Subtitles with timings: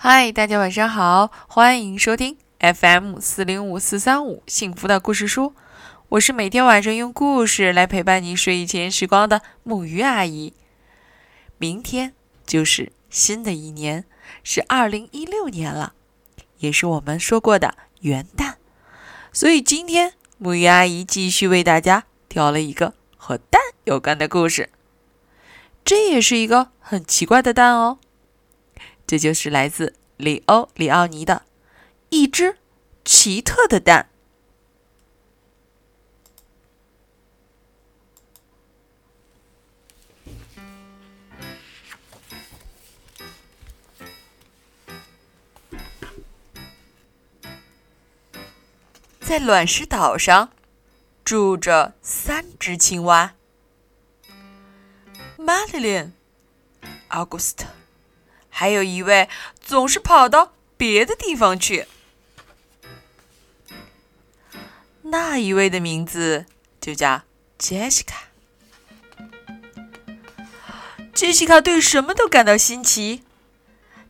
[0.00, 5.54] 嗨，大家晚上好，欢迎收听 FM 四零五四三五幸福的故事书。
[6.10, 10.54] 我是每天晚上用故事来陪伴你睡前时光的木鱼阿姨。
[11.58, 12.12] 明天
[12.46, 14.04] 就是新的一年，
[14.44, 15.94] 是二零一六年了，
[16.58, 18.54] 也是我们说过的元旦。
[19.32, 24.70] 所以今天木鱼阿姨继续为大家挑了一个和蛋有关的故事。
[25.84, 27.98] 这也是一个很奇怪的蛋哦。
[29.08, 31.44] 这就是来自里欧·里奥尼的
[32.10, 32.58] 一只
[33.06, 34.10] 奇特的蛋。
[49.20, 50.50] 在卵石岛上
[51.24, 53.34] 住着三只青蛙
[55.38, 56.10] ：Madeline、
[57.08, 57.77] August。
[58.58, 59.28] 还有一位
[59.60, 61.86] 总是跑到别的地方去，
[65.02, 66.44] 那一位的名字
[66.80, 67.22] 就叫
[67.56, 68.24] 杰西卡。
[71.14, 73.22] 杰西卡对什么都感到新奇，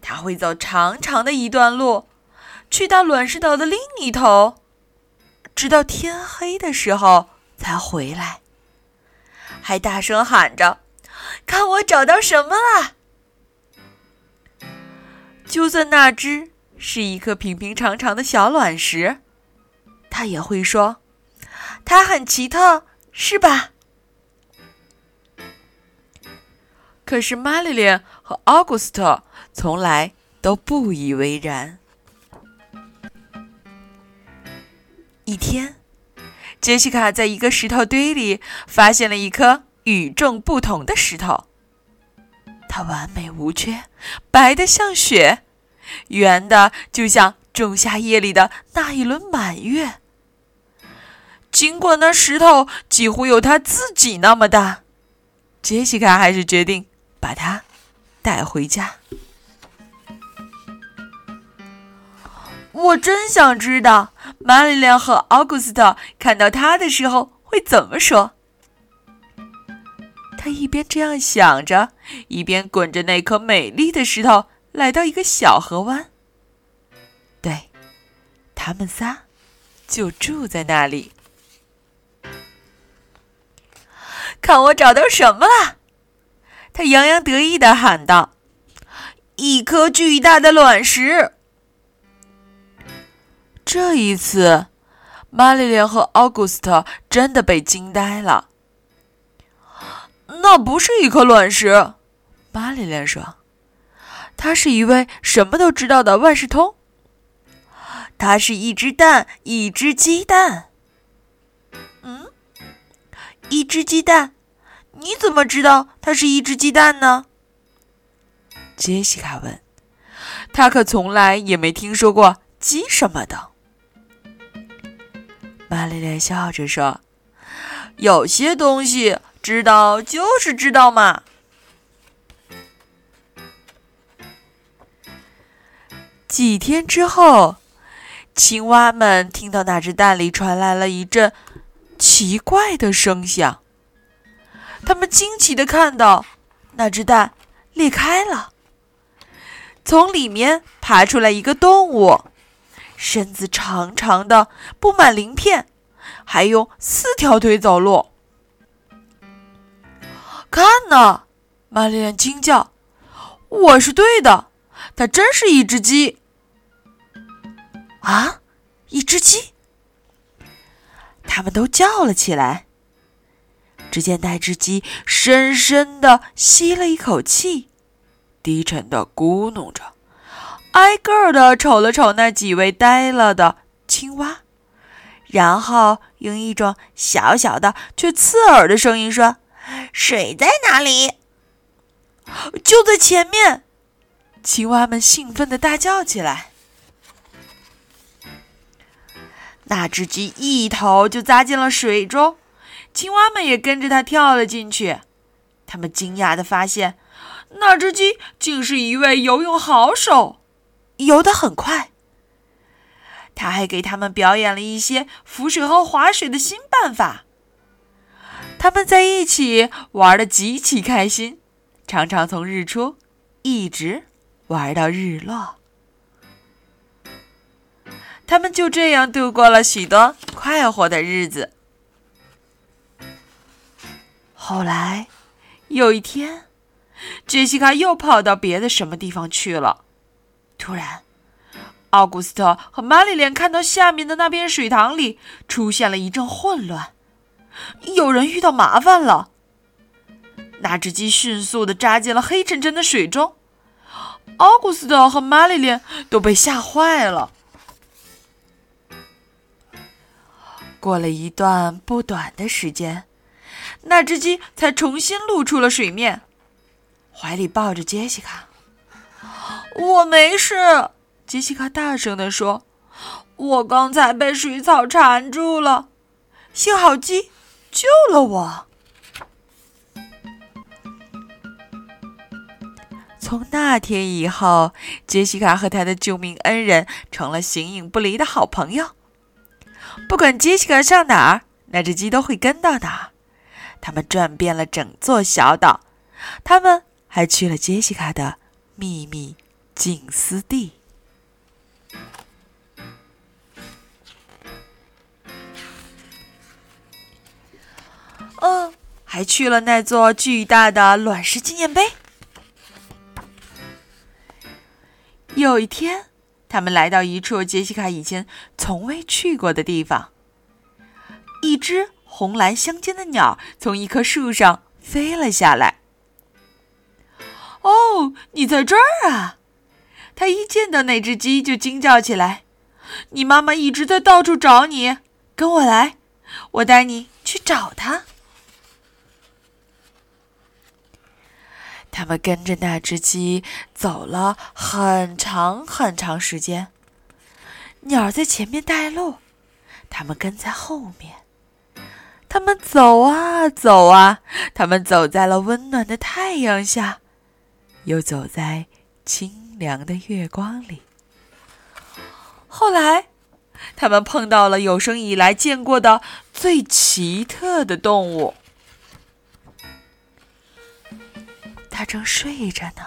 [0.01, 2.09] 他会走长长的一段路，
[2.71, 4.63] 去到卵石岛的另一头，
[5.55, 8.41] 直到天黑的时候才回来，
[9.61, 10.81] 还大声喊着
[11.45, 12.93] ：“看我找到什么了！”
[15.49, 19.19] 就算那只是一颗平平常常的小卵石，
[20.11, 20.99] 他也会说
[21.85, 23.71] ：“它很奇特，是吧？”
[27.05, 31.79] 可是玛丽莲和奥古斯特从来都不以为然。
[35.25, 35.77] 一天，
[36.61, 41.48] 杰西卡在一个石头堆里发现了一颗与众不同的石头。
[42.69, 43.85] 它完美无缺，
[44.31, 45.43] 白的像雪，
[46.09, 49.95] 圆的就像仲夏夜里的那一轮满月。
[51.51, 54.83] 尽管那石头几乎有它自己那么大，
[55.63, 56.87] 杰西卡还是决定
[57.19, 57.63] 把它
[58.23, 58.97] 带回家。
[62.73, 68.38] 我真想知道玛丽莲和奥古斯特看到它的时候会怎么说。
[70.49, 71.93] 一边这样想着，
[72.29, 76.11] 一边滚着那颗美丽的石头，来到一个小河湾。
[77.41, 77.71] 对，
[78.55, 79.25] 他们仨
[79.87, 81.13] 就住在那里。
[84.41, 85.77] 看我找到什么了！
[86.73, 88.35] 他洋洋得意的喊道
[89.37, 91.33] ：“一颗巨大的卵石！”
[93.65, 94.67] 这一次，
[95.31, 98.49] 玛丽莲和奥古斯特真的被惊呆了。
[100.29, 101.95] 那不是一颗卵石，
[102.53, 103.37] 玛丽莲说
[104.37, 106.75] ：“他是一位什么都知道的万事通。
[108.19, 110.69] 它是一只蛋，一只鸡蛋。
[112.03, 112.27] 嗯，
[113.49, 114.35] 一只鸡蛋？
[114.93, 117.25] 你怎么知道它是一只鸡蛋呢？”
[118.77, 119.61] 杰西卡问。
[120.53, 123.49] 他可从来也没听说过鸡什么的。
[125.69, 127.01] 玛丽莲笑着说
[127.97, 131.23] ：“有些东西。”知道就是知道嘛。
[136.27, 137.57] 几天之后，
[138.35, 141.33] 青蛙们听到那只蛋里传来了一阵
[141.99, 143.61] 奇怪的声响。
[144.85, 146.27] 他们惊奇的看到，
[146.75, 147.33] 那只蛋
[147.73, 148.53] 裂开了，
[149.85, 152.25] 从里面爬出来一个动物，
[152.97, 155.67] 身子长长的，布满鳞片，
[156.25, 158.08] 还用四条腿走路。
[160.51, 161.23] 看呐！
[161.69, 162.73] 玛丽莲惊叫
[163.49, 164.47] ：“我是对的，
[164.97, 166.19] 它真是一只鸡！”
[168.01, 168.41] 啊，
[168.89, 169.53] 一只鸡！
[171.25, 172.65] 他们都叫了起来。
[173.91, 177.69] 只见那只鸡深深的吸了一口气，
[178.43, 179.93] 低沉的咕哝着，
[180.73, 184.39] 挨个的瞅了瞅那几位呆了的青蛙，
[185.27, 189.37] 然后用一种小小的却刺耳的声音说。
[189.93, 191.15] 水在哪里？
[192.63, 193.65] 就在前面！
[194.43, 196.51] 青蛙们兴奋的大叫起来。
[199.65, 202.39] 那只鸡一头就扎进了水中，
[202.95, 205.01] 青蛙们也跟着它跳了进去。
[205.67, 206.99] 他们惊讶的发现，
[207.51, 210.41] 那只鸡竟是一位游泳好手，
[210.97, 211.91] 游得很快。
[213.35, 217.25] 他还给他们表演了一些浮水和划水的新办法。
[218.59, 221.39] 他们在一起玩的极其开心，
[221.87, 222.97] 常常从日出
[223.43, 224.05] 一直
[224.49, 225.57] 玩到日落。
[228.27, 231.53] 他们就这样度过了许多快活的日子。
[234.35, 235.07] 后来，
[235.69, 236.45] 有一天，
[237.27, 239.85] 杰西卡又跑到别的什么地方去了。
[240.59, 241.01] 突然，
[241.91, 246.93] 奥古斯特和玛丽莲看到下面的那片水塘里出现了一阵混乱，
[247.95, 249.31] 有人遇到麻烦了。
[250.61, 253.37] 那只鸡迅速地扎进了黑沉沉的水中，
[254.39, 257.31] 奥古斯特和玛丽莲都被吓坏了。
[260.81, 263.05] 过了一段不短的时间，
[263.83, 266.23] 那只鸡才重新露出了水面，
[267.13, 268.47] 怀里抱着杰西卡。
[269.75, 270.91] 我没事，
[271.27, 272.65] 杰西卡大声地说
[273.37, 275.89] ：“我刚才被水草缠住了，
[276.53, 277.31] 幸好鸡
[277.79, 278.67] 救了我。”
[283.21, 284.73] 从那天以后，
[285.07, 288.97] 杰西卡和他的救命恩人成了形影不离的好朋友。
[290.09, 293.11] 不管杰西卡上哪儿，那只鸡都会跟到哪儿。
[293.81, 295.83] 他们转遍了整座小岛，
[296.43, 298.39] 他们还去了杰西卡的
[298.75, 299.37] 秘密
[299.75, 300.73] 静思地。
[309.09, 311.93] 还去了那座巨大的卵石纪念碑。
[315.35, 316.05] 有一天。
[316.51, 320.09] 他们来到一处杰西卡以前从未去过的地方。
[321.43, 325.81] 一只红蓝相间的鸟从一棵树上飞了下来。
[327.61, 329.37] “哦，你在这儿啊！”
[330.17, 332.45] 他一见到那只鸡就惊叫起来。
[333.13, 334.97] “你妈妈一直在到处找你，
[335.37, 335.99] 跟我来，
[336.53, 338.05] 我带你去找她。”
[341.99, 343.43] 他们跟着那只鸡
[343.75, 346.69] 走了很长很长时间，
[347.81, 349.17] 鸟在前面带路，
[349.91, 351.17] 他们跟在后面。
[352.29, 354.21] 他们走啊走啊，
[354.55, 357.01] 他们走在了温暖的太阳下，
[357.83, 358.67] 又走在
[359.05, 360.83] 清凉的月光里。
[362.47, 363.07] 后来，
[363.75, 366.01] 他们碰到了有生以来见过的
[366.33, 368.35] 最奇特的动物。
[371.79, 372.83] 他正睡着呢，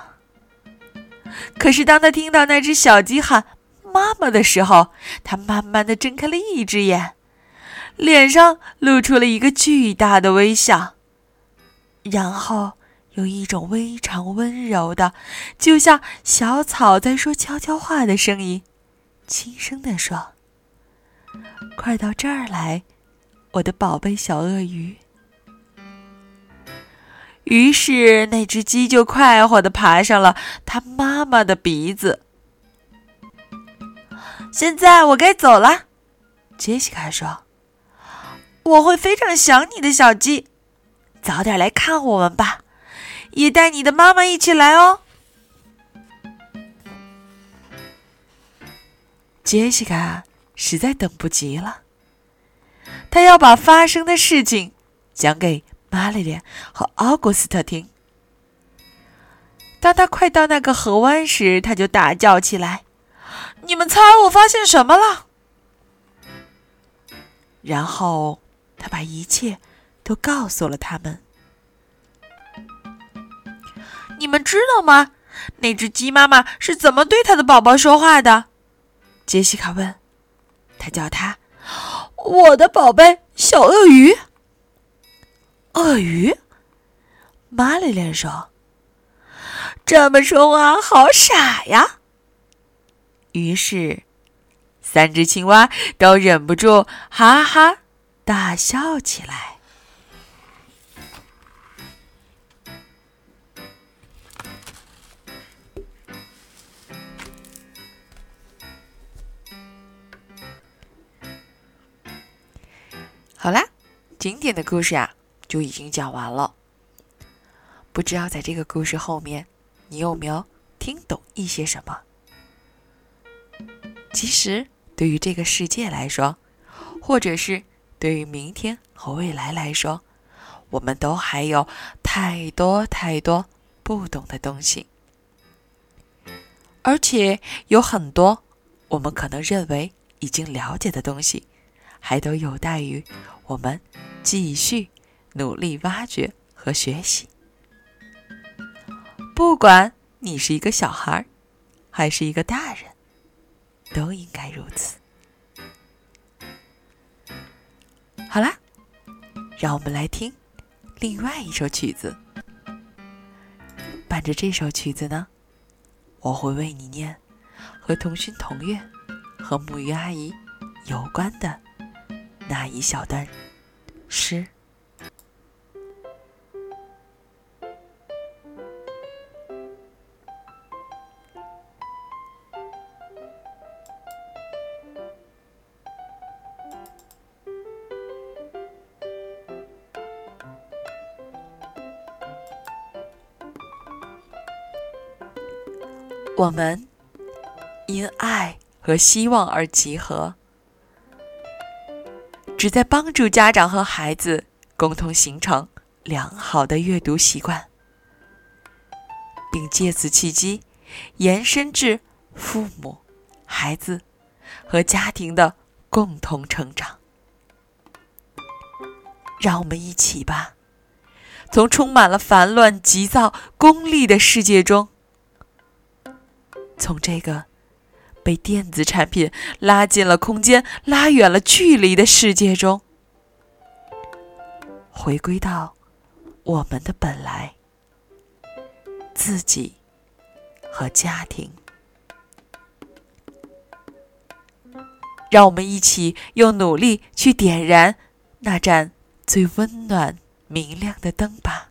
[1.58, 3.46] 可是当他听到那只小鸡喊
[3.90, 4.92] “妈妈”的时候，
[5.24, 7.14] 他慢慢的睁开了一只眼，
[7.96, 10.96] 脸上露出了一个巨大的微笑，
[12.04, 12.74] 然后
[13.14, 15.14] 有一种非常温柔的，
[15.58, 18.62] 就像小草在说悄悄话的声音，
[19.26, 20.34] 轻声的说
[21.80, 22.84] ：“快到这儿来，
[23.52, 24.98] 我的宝贝小鳄鱼。”
[27.46, 30.36] 于是，那只鸡就快活地爬上了
[30.66, 32.22] 它妈妈的鼻子。
[34.54, 35.86] 现在我该走了，
[36.58, 37.44] 杰西卡说
[38.64, 40.48] ：“我会非常想你的，小鸡，
[41.22, 42.60] 早点来看我们吧，
[43.32, 45.00] 也带你的妈妈一起来哦。”
[49.44, 50.24] 杰西卡
[50.56, 51.80] 实在等不及了，
[53.10, 54.72] 他要把发生的事情
[55.14, 55.64] 讲给。
[55.92, 56.42] 玛丽莲
[56.72, 57.88] 和奥古斯特听。
[59.80, 62.84] 当他快到那个河湾时，他就大叫起来
[63.68, 65.28] ：“你们猜我发现什么了？”
[67.62, 68.40] 然后
[68.78, 69.60] 他把一切
[70.04, 71.22] 都告诉了他们。
[74.18, 75.12] 你们知道吗？
[75.58, 78.46] 那只鸡妈妈是怎么对它的宝宝说话的？
[79.26, 79.96] 杰西卡问。
[80.78, 81.38] 他叫它
[82.16, 84.16] ：“我的宝贝小鳄鱼。”
[85.74, 86.36] 鳄鱼，
[87.50, 88.50] 玛丽莲说
[89.86, 92.00] ：“这么说话好傻呀。”
[93.32, 94.04] 于是，
[94.82, 97.78] 三只青蛙都忍不住哈哈
[98.26, 99.58] 大笑起来。
[113.38, 113.64] 好啦，
[114.20, 115.10] 今天的故事啊。
[115.52, 116.54] 就已经讲完了。
[117.92, 119.48] 不知道在这个故事后面，
[119.90, 120.46] 你有没有
[120.80, 122.00] 听懂一些什么？
[124.14, 126.38] 其实，对于这个世界来说，
[127.02, 127.64] 或者是
[128.00, 130.00] 对于明天和未来来说，
[130.70, 131.68] 我们都还有
[132.02, 133.46] 太多太多
[133.84, 134.88] 不懂的东西，
[136.82, 138.42] 而且有很多
[138.88, 141.46] 我们可能认为已经了解的东西，
[142.00, 143.04] 还都有待于
[143.48, 143.82] 我们
[144.24, 144.91] 继续。
[145.34, 147.30] 努力挖掘和学习，
[149.34, 151.26] 不管你是一个小孩，
[151.90, 152.92] 还是一个大人，
[153.94, 154.98] 都应该如此。
[158.30, 158.58] 好啦，
[159.58, 160.34] 让我们来听
[161.00, 162.16] 另外一首曲子。
[164.08, 165.28] 伴着这首曲子呢，
[166.20, 167.16] 我会为你念
[167.80, 168.78] 和同心同悦
[169.40, 170.34] 和木鱼阿姨
[170.88, 171.60] 有关的
[172.50, 173.26] 那一小段
[174.10, 174.46] 诗。
[196.38, 196.88] 我们
[197.88, 200.34] 因爱和希望而集合，
[202.58, 204.46] 旨在帮助家长和孩子
[204.76, 205.68] 共同形成
[206.04, 207.68] 良好的阅读习惯，
[209.52, 210.62] 并借此契机
[211.18, 212.00] 延伸至
[212.34, 212.98] 父母、
[213.46, 214.02] 孩子
[214.66, 215.56] 和家庭的
[215.90, 216.98] 共同成长。
[219.40, 220.56] 让我们一起吧，
[221.52, 224.88] 从充满了烦乱、急躁、功利的世界中。
[226.82, 227.46] 从这个
[228.24, 232.82] 被电子产品拉近了空间、拉远了距离的世界中，
[234.90, 235.76] 回归到
[236.44, 237.54] 我们的本来，
[239.14, 239.76] 自己
[240.72, 241.52] 和家庭，
[245.30, 247.96] 让我们一起用努力去点燃
[248.40, 248.92] 那盏
[249.28, 251.70] 最温暖、明亮的灯吧，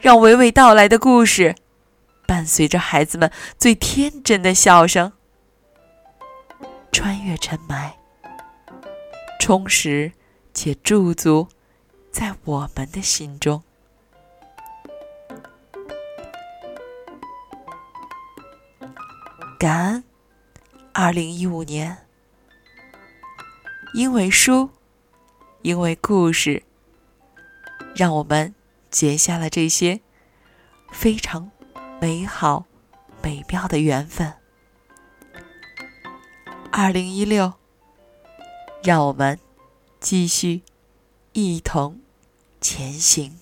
[0.00, 1.56] 让娓娓道来的故事。
[2.26, 5.12] 伴随着孩子们最天真的笑声，
[6.90, 7.92] 穿越尘霾，
[9.38, 10.12] 充实
[10.52, 11.48] 且驻足
[12.10, 13.62] 在我们的心中。
[19.58, 20.02] 感恩
[20.92, 21.96] 二零一五年，
[23.94, 24.70] 因为书，
[25.60, 26.64] 因为故事，
[27.94, 28.52] 让我们
[28.90, 30.00] 结下了这些
[30.90, 31.51] 非常。
[32.02, 32.66] 美好、
[33.22, 34.34] 美妙的缘分。
[36.72, 37.52] 二零一六，
[38.82, 39.38] 让我们
[40.00, 40.62] 继续
[41.30, 42.00] 一同
[42.60, 43.38] 前行。